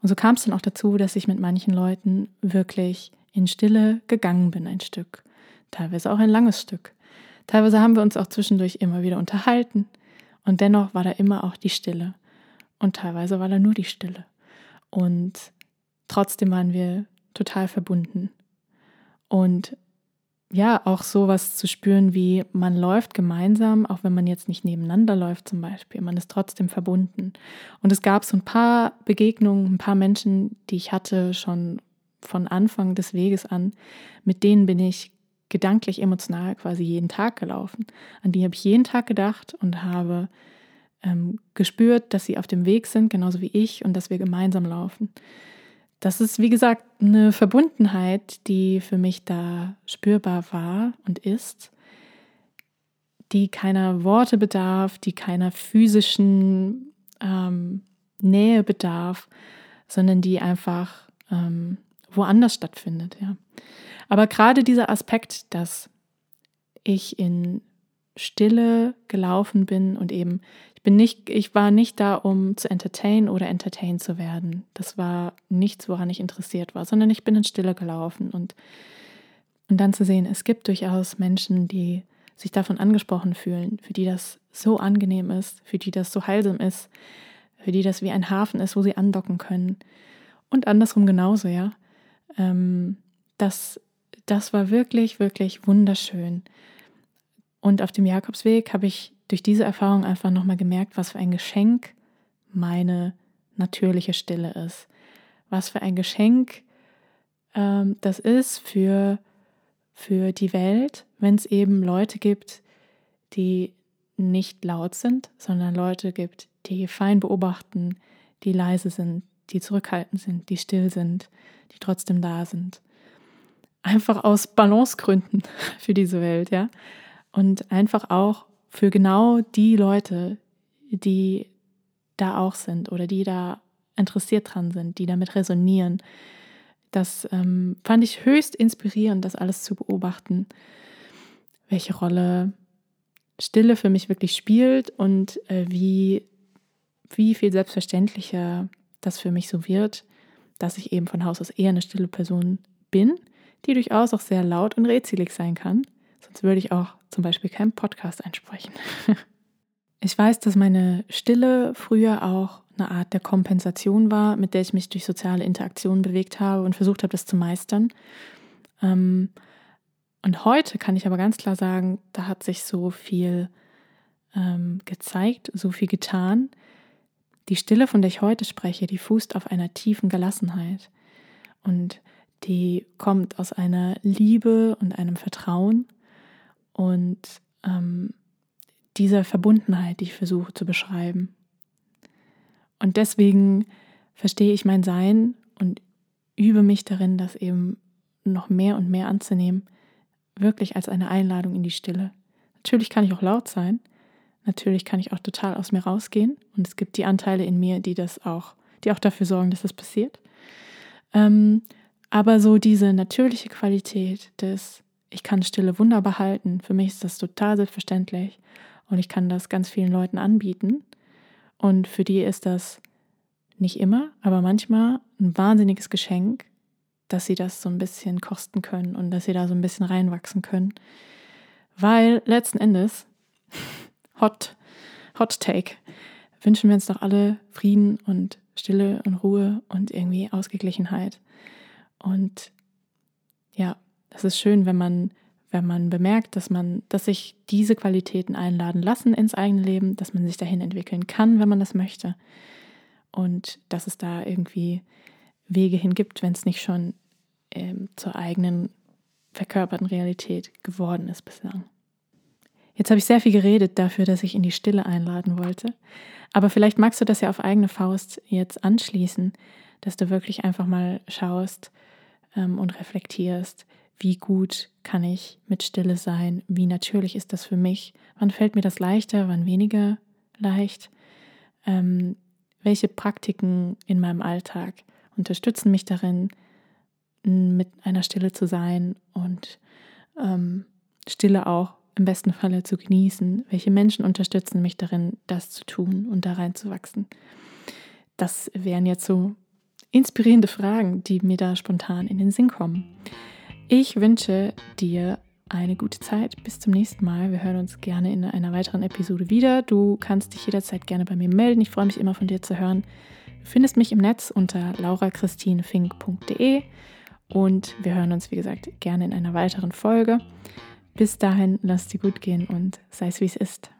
Und 0.00 0.08
so 0.08 0.14
kam 0.14 0.36
es 0.36 0.44
dann 0.44 0.54
auch 0.54 0.60
dazu, 0.60 0.96
dass 0.96 1.16
ich 1.16 1.28
mit 1.28 1.40
manchen 1.40 1.74
Leuten 1.74 2.28
wirklich 2.40 3.10
in 3.34 3.46
Stille 3.46 4.00
gegangen 4.06 4.50
bin, 4.50 4.66
ein 4.66 4.80
Stück. 4.80 5.22
Teilweise 5.70 6.10
auch 6.10 6.18
ein 6.18 6.30
langes 6.30 6.60
Stück. 6.60 6.92
Teilweise 7.46 7.80
haben 7.80 7.96
wir 7.96 8.02
uns 8.02 8.16
auch 8.16 8.28
zwischendurch 8.28 8.76
immer 8.76 9.02
wieder 9.02 9.18
unterhalten. 9.18 9.86
Und 10.46 10.60
dennoch 10.60 10.94
war 10.94 11.04
da 11.04 11.10
immer 11.10 11.44
auch 11.44 11.56
die 11.56 11.68
Stille. 11.68 12.14
Und 12.78 12.96
teilweise 12.96 13.40
war 13.40 13.48
da 13.48 13.58
nur 13.58 13.74
die 13.74 13.84
Stille. 13.84 14.24
Und 14.88 15.52
trotzdem 16.08 16.50
waren 16.50 16.72
wir 16.72 17.06
total 17.34 17.68
verbunden. 17.68 18.30
Und 19.28 19.76
ja, 20.52 20.80
auch 20.84 21.02
sowas 21.02 21.56
zu 21.56 21.66
spüren, 21.66 22.14
wie 22.14 22.44
man 22.52 22.76
läuft 22.76 23.12
gemeinsam, 23.14 23.86
auch 23.86 24.04
wenn 24.04 24.14
man 24.14 24.28
jetzt 24.28 24.46
nicht 24.46 24.64
nebeneinander 24.64 25.16
läuft 25.16 25.48
zum 25.48 25.60
Beispiel, 25.60 26.00
man 26.00 26.16
ist 26.16 26.30
trotzdem 26.30 26.68
verbunden. 26.68 27.32
Und 27.82 27.90
es 27.90 28.02
gab 28.02 28.24
so 28.24 28.36
ein 28.36 28.44
paar 28.44 28.92
Begegnungen, 29.04 29.74
ein 29.74 29.78
paar 29.78 29.96
Menschen, 29.96 30.56
die 30.70 30.76
ich 30.76 30.92
hatte 30.92 31.34
schon 31.34 31.80
von 32.26 32.48
Anfang 32.48 32.94
des 32.94 33.14
Weges 33.14 33.46
an, 33.46 33.72
mit 34.24 34.42
denen 34.42 34.66
bin 34.66 34.78
ich 34.78 35.12
gedanklich, 35.48 36.02
emotional 36.02 36.56
quasi 36.56 36.82
jeden 36.82 37.08
Tag 37.08 37.36
gelaufen. 37.36 37.86
An 38.22 38.32
die 38.32 38.44
habe 38.44 38.54
ich 38.54 38.64
jeden 38.64 38.84
Tag 38.84 39.06
gedacht 39.06 39.54
und 39.60 39.82
habe 39.82 40.28
ähm, 41.02 41.38
gespürt, 41.54 42.12
dass 42.14 42.24
sie 42.24 42.38
auf 42.38 42.46
dem 42.46 42.66
Weg 42.66 42.86
sind, 42.86 43.10
genauso 43.10 43.40
wie 43.40 43.50
ich, 43.52 43.84
und 43.84 43.92
dass 43.92 44.10
wir 44.10 44.18
gemeinsam 44.18 44.64
laufen 44.64 45.10
das 46.04 46.20
ist, 46.20 46.38
wie 46.38 46.50
gesagt, 46.50 46.84
eine 47.00 47.32
Verbundenheit, 47.32 48.46
die 48.46 48.82
für 48.82 48.98
mich 48.98 49.24
da 49.24 49.74
spürbar 49.86 50.44
war 50.50 50.92
und 51.06 51.18
ist, 51.18 51.72
die 53.32 53.48
keiner 53.48 54.04
Worte 54.04 54.36
bedarf, 54.36 54.98
die 54.98 55.14
keiner 55.14 55.50
physischen 55.50 56.92
ähm, 57.22 57.84
Nähe 58.20 58.62
bedarf, 58.62 59.28
sondern 59.88 60.20
die 60.20 60.40
einfach 60.40 61.08
ähm, 61.30 61.78
woanders 62.16 62.54
stattfindet. 62.54 63.16
Ja. 63.20 63.36
Aber 64.08 64.26
gerade 64.26 64.64
dieser 64.64 64.90
Aspekt, 64.90 65.52
dass 65.54 65.90
ich 66.82 67.18
in 67.18 67.62
Stille 68.16 68.94
gelaufen 69.08 69.66
bin 69.66 69.96
und 69.96 70.12
eben 70.12 70.40
bin 70.84 70.96
nicht, 70.96 71.30
ich 71.30 71.54
war 71.54 71.70
nicht 71.70 71.98
da, 71.98 72.14
um 72.14 72.56
zu 72.58 72.70
entertainen 72.70 73.30
oder 73.30 73.48
entertained 73.48 74.02
zu 74.02 74.18
werden. 74.18 74.64
Das 74.74 74.98
war 74.98 75.32
nichts, 75.48 75.88
woran 75.88 76.10
ich 76.10 76.20
interessiert 76.20 76.74
war, 76.74 76.84
sondern 76.84 77.08
ich 77.08 77.24
bin 77.24 77.34
in 77.34 77.42
Stille 77.42 77.74
gelaufen 77.74 78.30
und, 78.30 78.54
und 79.70 79.78
dann 79.78 79.94
zu 79.94 80.04
sehen, 80.04 80.26
es 80.26 80.44
gibt 80.44 80.68
durchaus 80.68 81.18
Menschen, 81.18 81.66
die 81.68 82.02
sich 82.36 82.52
davon 82.52 82.78
angesprochen 82.78 83.34
fühlen, 83.34 83.78
für 83.82 83.94
die 83.94 84.04
das 84.04 84.38
so 84.52 84.76
angenehm 84.76 85.30
ist, 85.30 85.62
für 85.64 85.78
die 85.78 85.90
das 85.90 86.12
so 86.12 86.26
heilsam 86.26 86.58
ist, 86.58 86.90
für 87.56 87.72
die 87.72 87.82
das 87.82 88.02
wie 88.02 88.10
ein 88.10 88.28
Hafen 88.28 88.60
ist, 88.60 88.76
wo 88.76 88.82
sie 88.82 88.96
andocken 88.96 89.38
können. 89.38 89.78
Und 90.50 90.66
andersrum 90.66 91.06
genauso, 91.06 91.48
ja. 91.48 91.72
Ähm, 92.38 92.96
das, 93.38 93.80
das 94.26 94.52
war 94.52 94.70
wirklich, 94.70 95.20
wirklich 95.20 95.66
wunderschön. 95.66 96.42
Und 97.60 97.82
auf 97.82 97.92
dem 97.92 98.06
Jakobsweg 98.06 98.72
habe 98.72 98.86
ich 98.86 99.12
durch 99.28 99.42
diese 99.42 99.64
Erfahrung 99.64 100.04
einfach 100.04 100.30
nochmal 100.30 100.56
gemerkt, 100.56 100.96
was 100.96 101.12
für 101.12 101.18
ein 101.18 101.30
Geschenk 101.30 101.94
meine 102.52 103.14
natürliche 103.56 104.12
Stille 104.12 104.52
ist. 104.52 104.86
Was 105.48 105.70
für 105.70 105.82
ein 105.82 105.96
Geschenk 105.96 106.62
ähm, 107.54 107.96
das 108.00 108.18
ist 108.18 108.58
für, 108.58 109.18
für 109.94 110.32
die 110.32 110.52
Welt, 110.52 111.06
wenn 111.18 111.36
es 111.36 111.46
eben 111.46 111.82
Leute 111.82 112.18
gibt, 112.18 112.62
die 113.34 113.72
nicht 114.16 114.64
laut 114.64 114.94
sind, 114.94 115.30
sondern 115.38 115.74
Leute 115.74 116.12
gibt, 116.12 116.48
die 116.66 116.86
fein 116.86 117.20
beobachten, 117.20 117.96
die 118.42 118.52
leise 118.52 118.90
sind, 118.90 119.22
die 119.50 119.60
zurückhaltend 119.60 120.20
sind, 120.20 120.48
die 120.48 120.56
still 120.56 120.90
sind, 120.90 121.28
die 121.72 121.78
trotzdem 121.78 122.20
da 122.20 122.44
sind. 122.44 122.80
Einfach 123.82 124.24
aus 124.24 124.46
Balancegründen 124.46 125.42
für 125.78 125.94
diese 125.94 126.20
Welt, 126.20 126.50
ja. 126.50 126.68
Und 127.32 127.70
einfach 127.70 128.10
auch 128.10 128.46
für 128.70 128.90
genau 128.90 129.40
die 129.40 129.76
Leute, 129.76 130.38
die 130.90 131.48
da 132.16 132.38
auch 132.38 132.54
sind 132.54 132.92
oder 132.92 133.06
die 133.06 133.24
da 133.24 133.60
interessiert 133.96 134.54
dran 134.54 134.70
sind, 134.70 134.98
die 134.98 135.06
damit 135.06 135.34
resonieren. 135.34 136.02
Das 136.90 137.28
ähm, 137.32 137.76
fand 137.84 138.04
ich 138.04 138.24
höchst 138.24 138.54
inspirierend, 138.54 139.24
das 139.24 139.34
alles 139.34 139.62
zu 139.62 139.74
beobachten, 139.74 140.46
welche 141.68 141.94
Rolle 141.94 142.52
Stille 143.40 143.74
für 143.74 143.90
mich 143.90 144.08
wirklich 144.08 144.36
spielt 144.36 144.90
und 144.90 145.40
äh, 145.50 145.66
wie, 145.68 146.24
wie 147.10 147.34
viel 147.34 147.50
selbstverständlicher 147.50 148.68
das 149.06 149.20
für 149.20 149.30
mich 149.30 149.48
so 149.48 149.66
wird, 149.66 150.04
dass 150.58 150.78
ich 150.78 150.92
eben 150.92 151.06
von 151.06 151.24
Haus 151.24 151.40
aus 151.40 151.50
eher 151.50 151.70
eine 151.70 151.82
stille 151.82 152.08
Person 152.08 152.58
bin, 152.90 153.18
die 153.66 153.74
durchaus 153.74 154.14
auch 154.14 154.20
sehr 154.20 154.44
laut 154.44 154.76
und 154.76 154.86
rätselig 154.86 155.32
sein 155.32 155.54
kann. 155.54 155.82
Sonst 156.20 156.42
würde 156.42 156.58
ich 156.58 156.72
auch 156.72 156.94
zum 157.10 157.22
Beispiel 157.22 157.50
keinen 157.50 157.72
Podcast 157.72 158.24
einsprechen. 158.24 158.72
ich 160.00 160.16
weiß, 160.16 160.40
dass 160.40 160.56
meine 160.56 161.04
Stille 161.08 161.74
früher 161.74 162.22
auch 162.22 162.62
eine 162.78 162.90
Art 162.90 163.12
der 163.12 163.20
Kompensation 163.20 164.10
war, 164.10 164.36
mit 164.36 164.54
der 164.54 164.60
ich 164.60 164.72
mich 164.72 164.88
durch 164.88 165.04
soziale 165.04 165.44
Interaktionen 165.44 166.02
bewegt 166.02 166.40
habe 166.40 166.62
und 166.62 166.74
versucht 166.74 167.02
habe, 167.02 167.12
das 167.12 167.26
zu 167.26 167.36
meistern. 167.36 167.92
Ähm, 168.82 169.30
und 170.24 170.44
heute 170.44 170.78
kann 170.78 170.96
ich 170.96 171.06
aber 171.06 171.16
ganz 171.16 171.36
klar 171.36 171.54
sagen, 171.54 171.98
da 172.12 172.26
hat 172.26 172.42
sich 172.42 172.64
so 172.64 172.90
viel 172.90 173.48
ähm, 174.34 174.80
gezeigt, 174.84 175.50
so 175.54 175.70
viel 175.70 175.88
getan. 175.88 176.50
Die 177.48 177.56
Stille, 177.56 177.86
von 177.86 178.02
der 178.02 178.08
ich 178.08 178.22
heute 178.22 178.44
spreche, 178.44 178.86
die 178.86 178.98
fußt 178.98 179.36
auf 179.36 179.46
einer 179.48 179.72
tiefen 179.74 180.08
Gelassenheit. 180.08 180.90
Und 181.62 182.00
die 182.44 182.86
kommt 182.98 183.38
aus 183.38 183.52
einer 183.52 183.96
Liebe 184.02 184.76
und 184.76 184.98
einem 184.98 185.16
Vertrauen 185.16 185.86
und 186.72 187.18
ähm, 187.62 188.10
dieser 188.96 189.24
Verbundenheit, 189.24 190.00
die 190.00 190.04
ich 190.04 190.14
versuche 190.14 190.52
zu 190.52 190.64
beschreiben. 190.66 191.34
Und 192.78 192.96
deswegen 192.96 193.66
verstehe 194.14 194.52
ich 194.52 194.64
mein 194.64 194.82
Sein 194.82 195.34
und 195.58 195.80
übe 196.36 196.62
mich 196.62 196.84
darin, 196.84 197.16
das 197.16 197.34
eben 197.34 197.78
noch 198.24 198.48
mehr 198.48 198.76
und 198.76 198.90
mehr 198.90 199.08
anzunehmen, 199.08 199.66
wirklich 200.36 200.76
als 200.76 200.88
eine 200.88 201.08
Einladung 201.08 201.54
in 201.54 201.62
die 201.62 201.70
Stille. 201.70 202.12
Natürlich 202.56 202.90
kann 202.90 203.04
ich 203.04 203.12
auch 203.12 203.22
laut 203.22 203.48
sein, 203.48 203.80
natürlich 204.44 204.84
kann 204.84 205.00
ich 205.00 205.12
auch 205.12 205.18
total 205.18 205.54
aus 205.54 205.72
mir 205.72 205.84
rausgehen 205.84 206.36
und 206.56 206.66
es 206.66 206.76
gibt 206.76 206.96
die 206.96 207.04
Anteile 207.04 207.44
in 207.44 207.58
mir, 207.58 207.80
die 207.80 207.94
das 207.94 208.24
auch, 208.24 208.54
die 208.84 208.92
auch 208.92 208.98
dafür 208.98 209.26
sorgen, 209.26 209.50
dass 209.50 209.62
das 209.62 209.72
passiert. 209.72 210.18
Ähm, 211.12 211.62
aber 212.10 212.40
so 212.40 212.58
diese 212.58 212.92
natürliche 212.92 213.48
Qualität 213.48 214.30
des 214.40 214.84
ich 215.14 215.22
kann 215.22 215.42
Stille 215.42 215.78
wunderbar 215.78 216.18
halten. 216.18 216.60
Für 216.60 216.74
mich 216.74 216.88
ist 216.88 217.04
das 217.04 217.18
total 217.18 217.56
selbstverständlich 217.56 218.40
und 218.90 218.98
ich 218.98 219.08
kann 219.08 219.28
das 219.28 219.48
ganz 219.48 219.68
vielen 219.68 219.92
Leuten 219.92 220.18
anbieten. 220.18 220.82
Und 221.56 221.86
für 221.86 222.04
die 222.04 222.20
ist 222.20 222.46
das 222.46 222.80
nicht 223.58 223.78
immer, 223.78 224.10
aber 224.22 224.42
manchmal 224.42 224.98
ein 225.20 225.36
wahnsinniges 225.38 225.88
Geschenk, 225.88 226.44
dass 227.08 227.26
sie 227.26 227.36
das 227.36 227.62
so 227.62 227.68
ein 227.68 227.78
bisschen 227.78 228.20
kosten 228.20 228.60
können 228.60 228.96
und 228.96 229.12
dass 229.12 229.26
sie 229.26 229.32
da 229.32 229.46
so 229.46 229.54
ein 229.54 229.60
bisschen 229.60 229.86
reinwachsen 229.86 230.42
können. 230.42 230.74
Weil 231.76 232.20
letzten 232.24 232.58
Endes, 232.58 233.06
Hot, 234.24 234.56
Hot 235.18 235.38
Take, 235.38 235.74
wünschen 236.40 236.70
wir 236.70 236.74
uns 236.74 236.86
doch 236.86 237.02
alle 237.02 237.38
Frieden 237.50 237.98
und 238.06 238.38
Stille 238.56 239.02
und 239.04 239.16
Ruhe 239.16 239.62
und 239.68 239.90
irgendwie 239.90 240.32
Ausgeglichenheit. 240.32 241.20
Und 241.98 242.50
ja, 243.52 243.76
es 244.08 244.24
ist 244.24 244.38
schön, 244.38 244.64
wenn 244.64 244.76
man, 244.76 245.10
wenn 245.50 245.66
man 245.66 245.90
bemerkt, 245.90 246.36
dass 246.36 246.48
man, 246.48 246.82
dass 246.88 247.04
sich 247.04 247.36
diese 247.50 247.76
Qualitäten 247.76 248.34
einladen 248.34 248.80
lassen 248.80 249.12
ins 249.12 249.34
eigene 249.34 249.60
Leben, 249.60 249.94
dass 249.94 250.14
man 250.14 250.26
sich 250.26 250.38
dahin 250.38 250.62
entwickeln 250.62 251.06
kann, 251.06 251.38
wenn 251.38 251.50
man 251.50 251.60
das 251.60 251.74
möchte. 251.74 252.16
Und 253.12 253.58
dass 253.68 253.86
es 253.86 253.98
da 253.98 254.24
irgendwie 254.24 254.80
Wege 255.48 255.76
hin 255.76 255.92
gibt, 255.92 256.22
wenn 256.22 256.32
es 256.32 256.46
nicht 256.46 256.62
schon 256.62 256.94
ähm, 257.50 257.90
zur 257.96 258.16
eigenen 258.16 258.70
verkörperten 259.32 259.86
Realität 259.86 260.50
geworden 260.64 261.08
ist 261.08 261.26
bislang. 261.26 261.64
Jetzt 262.74 262.90
habe 262.90 262.98
ich 262.98 263.04
sehr 263.04 263.20
viel 263.20 263.32
geredet 263.32 263.78
dafür, 263.78 264.04
dass 264.04 264.22
ich 264.22 264.34
in 264.34 264.42
die 264.42 264.50
Stille 264.50 264.84
einladen 264.86 265.38
wollte. 265.38 265.74
Aber 266.32 266.50
vielleicht 266.50 266.78
magst 266.78 267.00
du 267.00 267.04
das 267.04 267.20
ja 267.20 267.30
auf 267.30 267.40
eigene 267.40 267.68
Faust 267.68 268.20
jetzt 268.26 268.64
anschließen, 268.64 269.32
dass 269.80 269.96
du 269.96 270.10
wirklich 270.10 270.44
einfach 270.44 270.66
mal 270.66 271.00
schaust 271.06 271.70
ähm, 272.34 272.58
und 272.58 272.78
reflektierst, 272.80 273.66
wie 273.98 274.16
gut 274.16 274.70
kann 274.82 275.04
ich 275.04 275.38
mit 275.46 275.62
Stille 275.62 275.96
sein, 275.96 276.42
wie 276.48 276.66
natürlich 276.66 277.14
ist 277.14 277.32
das 277.32 277.46
für 277.46 277.56
mich, 277.56 277.94
wann 278.18 278.30
fällt 278.30 278.56
mir 278.56 278.62
das 278.62 278.80
leichter, 278.80 279.28
wann 279.28 279.46
weniger 279.46 279.98
leicht, 280.38 280.90
ähm, 281.66 282.16
welche 282.62 282.88
Praktiken 282.88 283.76
in 283.86 284.00
meinem 284.00 284.22
Alltag 284.22 284.74
unterstützen 285.16 285.70
mich 285.70 285.84
darin, 285.84 286.28
mit 287.22 287.68
einer 287.82 288.02
Stille 288.02 288.32
zu 288.32 288.46
sein 288.46 288.96
und 289.12 289.58
ähm, 290.20 290.66
Stille 291.08 291.46
auch 291.46 291.74
im 291.96 292.04
besten 292.04 292.32
Falle 292.32 292.62
zu 292.62 292.76
genießen? 292.76 293.44
Welche 293.50 293.70
Menschen 293.70 294.04
unterstützen 294.04 294.62
mich 294.62 294.76
darin, 294.76 295.18
das 295.26 295.50
zu 295.50 295.64
tun 295.64 296.06
und 296.10 296.26
da 296.26 296.34
reinzuwachsen? 296.34 297.06
Das 298.16 298.50
wären 298.54 298.86
jetzt 298.86 299.04
so 299.04 299.34
inspirierende 299.90 300.48
Fragen, 300.48 301.04
die 301.04 301.20
mir 301.22 301.36
da 301.36 301.56
spontan 301.56 302.06
in 302.06 302.18
den 302.18 302.30
Sinn 302.30 302.48
kommen. 302.48 302.84
Ich 303.68 303.96
wünsche 303.96 304.52
dir 304.80 305.18
eine 305.48 305.76
gute 305.76 306.00
Zeit. 306.00 306.42
Bis 306.42 306.58
zum 306.58 306.72
nächsten 306.72 307.04
Mal. 307.04 307.30
Wir 307.30 307.42
hören 307.42 307.56
uns 307.56 307.80
gerne 307.80 308.12
in 308.12 308.24
einer 308.24 308.52
weiteren 308.52 308.82
Episode 308.82 309.30
wieder. 309.30 309.62
Du 309.62 309.96
kannst 309.98 310.34
dich 310.34 310.46
jederzeit 310.46 310.86
gerne 310.86 311.04
bei 311.04 311.16
mir 311.16 311.28
melden. 311.28 311.60
Ich 311.60 311.70
freue 311.70 311.86
mich 311.86 311.98
immer 311.98 312.14
von 312.14 312.26
dir 312.26 312.42
zu 312.42 312.58
hören. 312.58 312.82
Du 313.26 313.50
findest 313.50 313.76
mich 313.76 313.92
im 313.92 313.98
Netz 313.98 314.30
unter 314.30 314.72
laurachristinefink.de 314.78 316.62
und 317.28 317.74
wir 317.82 317.94
hören 317.94 318.12
uns, 318.12 318.30
wie 318.30 318.36
gesagt, 318.36 318.68
gerne 318.80 319.04
in 319.04 319.12
einer 319.12 319.34
weiteren 319.34 319.72
Folge. 319.72 320.18
Bis 320.94 321.18
dahin, 321.18 321.58
lass 321.62 321.88
dir 321.88 321.98
gut 321.98 322.20
gehen 322.20 322.46
und 322.46 322.80
sei 322.90 323.08
es 323.08 323.20
wie 323.20 323.24
es 323.24 323.36
ist. 323.36 323.73